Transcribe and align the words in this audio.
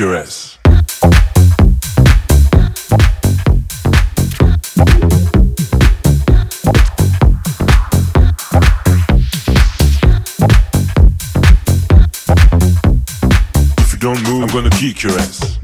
If 0.00 0.06
you 13.92 13.98
don't 13.98 14.22
move, 14.22 14.44
I'm 14.44 14.48
gonna 14.50 14.70
kick 14.70 15.02
your 15.02 15.18
ass. 15.18 15.58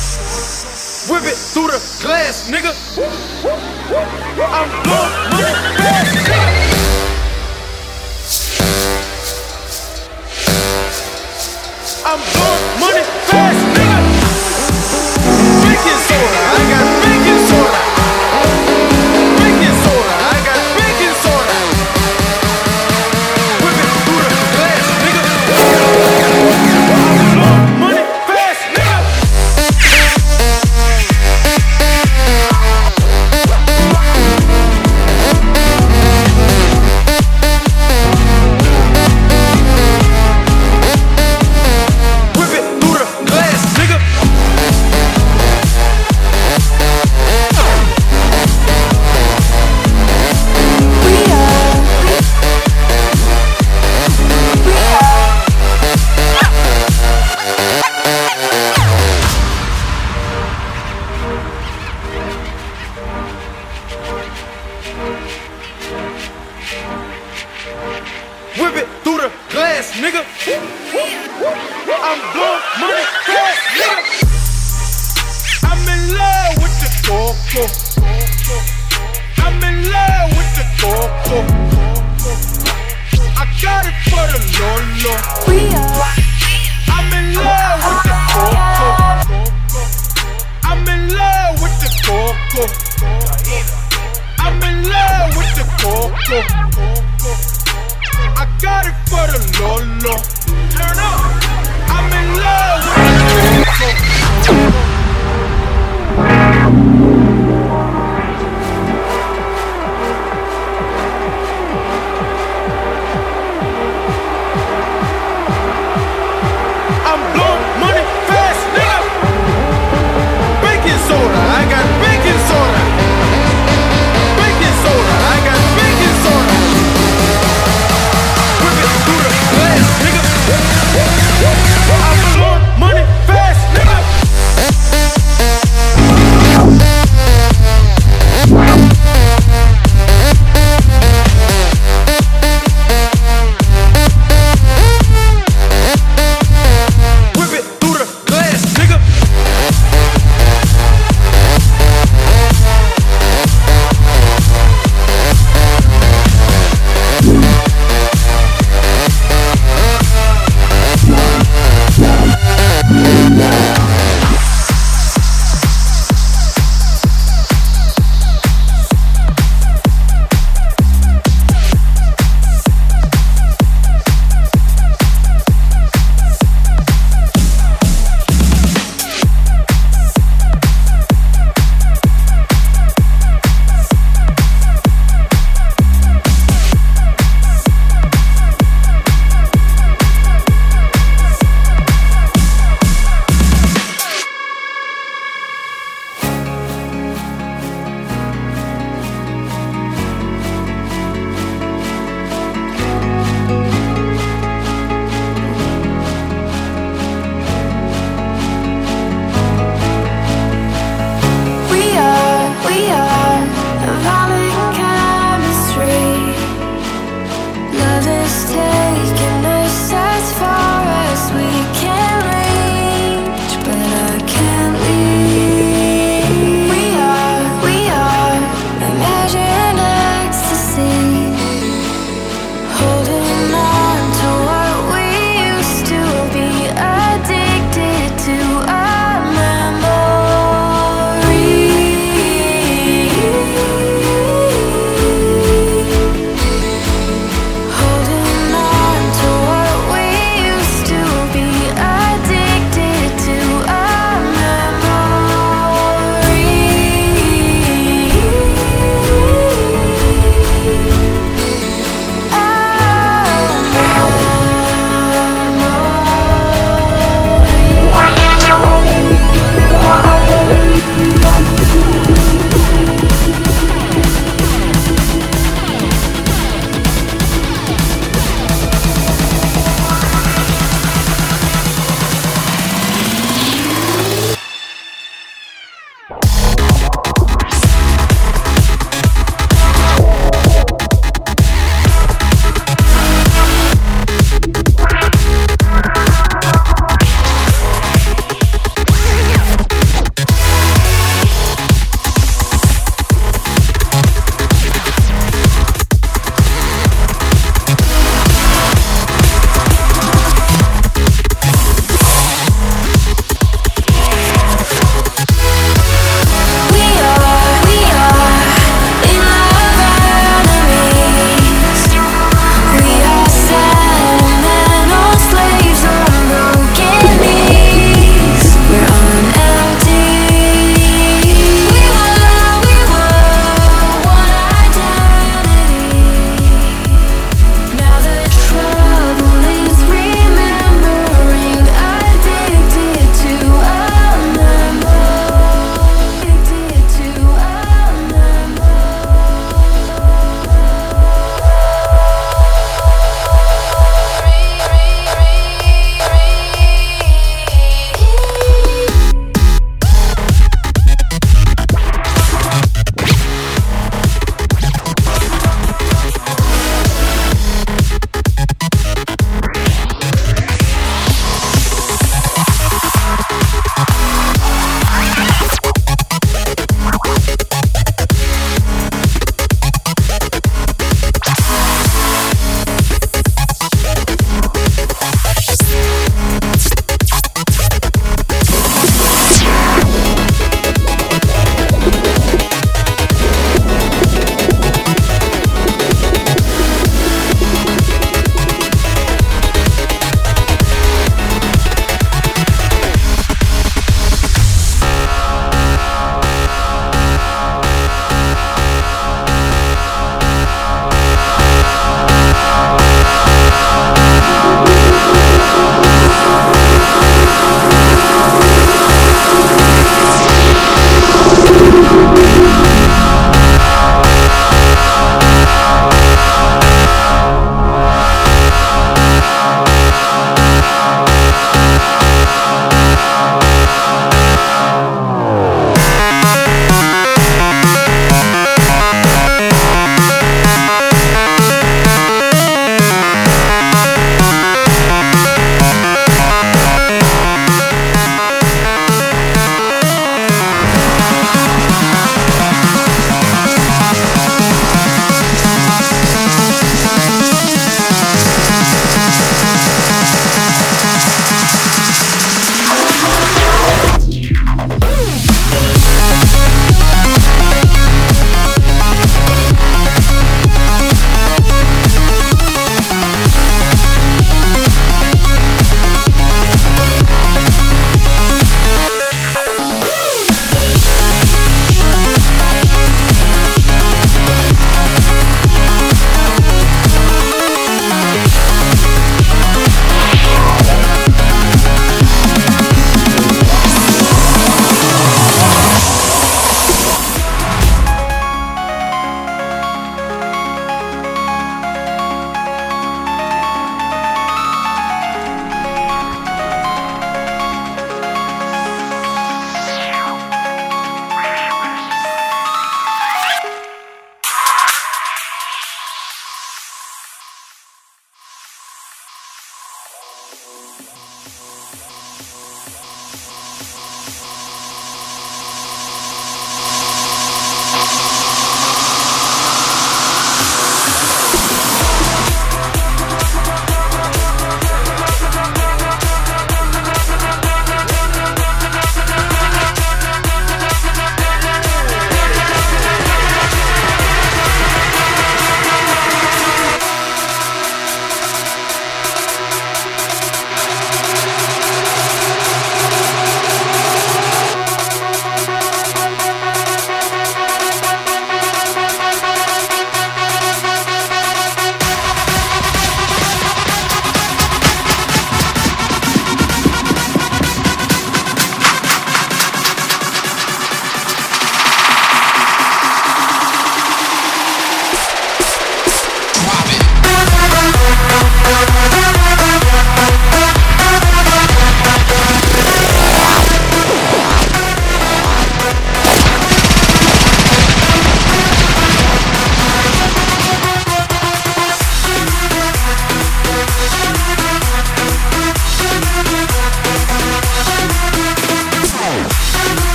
Whip 1.09 1.23
it 1.23 1.35
through 1.35 1.67
the 1.67 1.81
glass, 2.03 2.47
nigga. 2.51 2.71
I'm 4.37 4.69
blowing 4.83 5.29
money. 5.31 6.61
I'm 12.05 12.19
blowing 12.33 12.79
money 12.79 13.10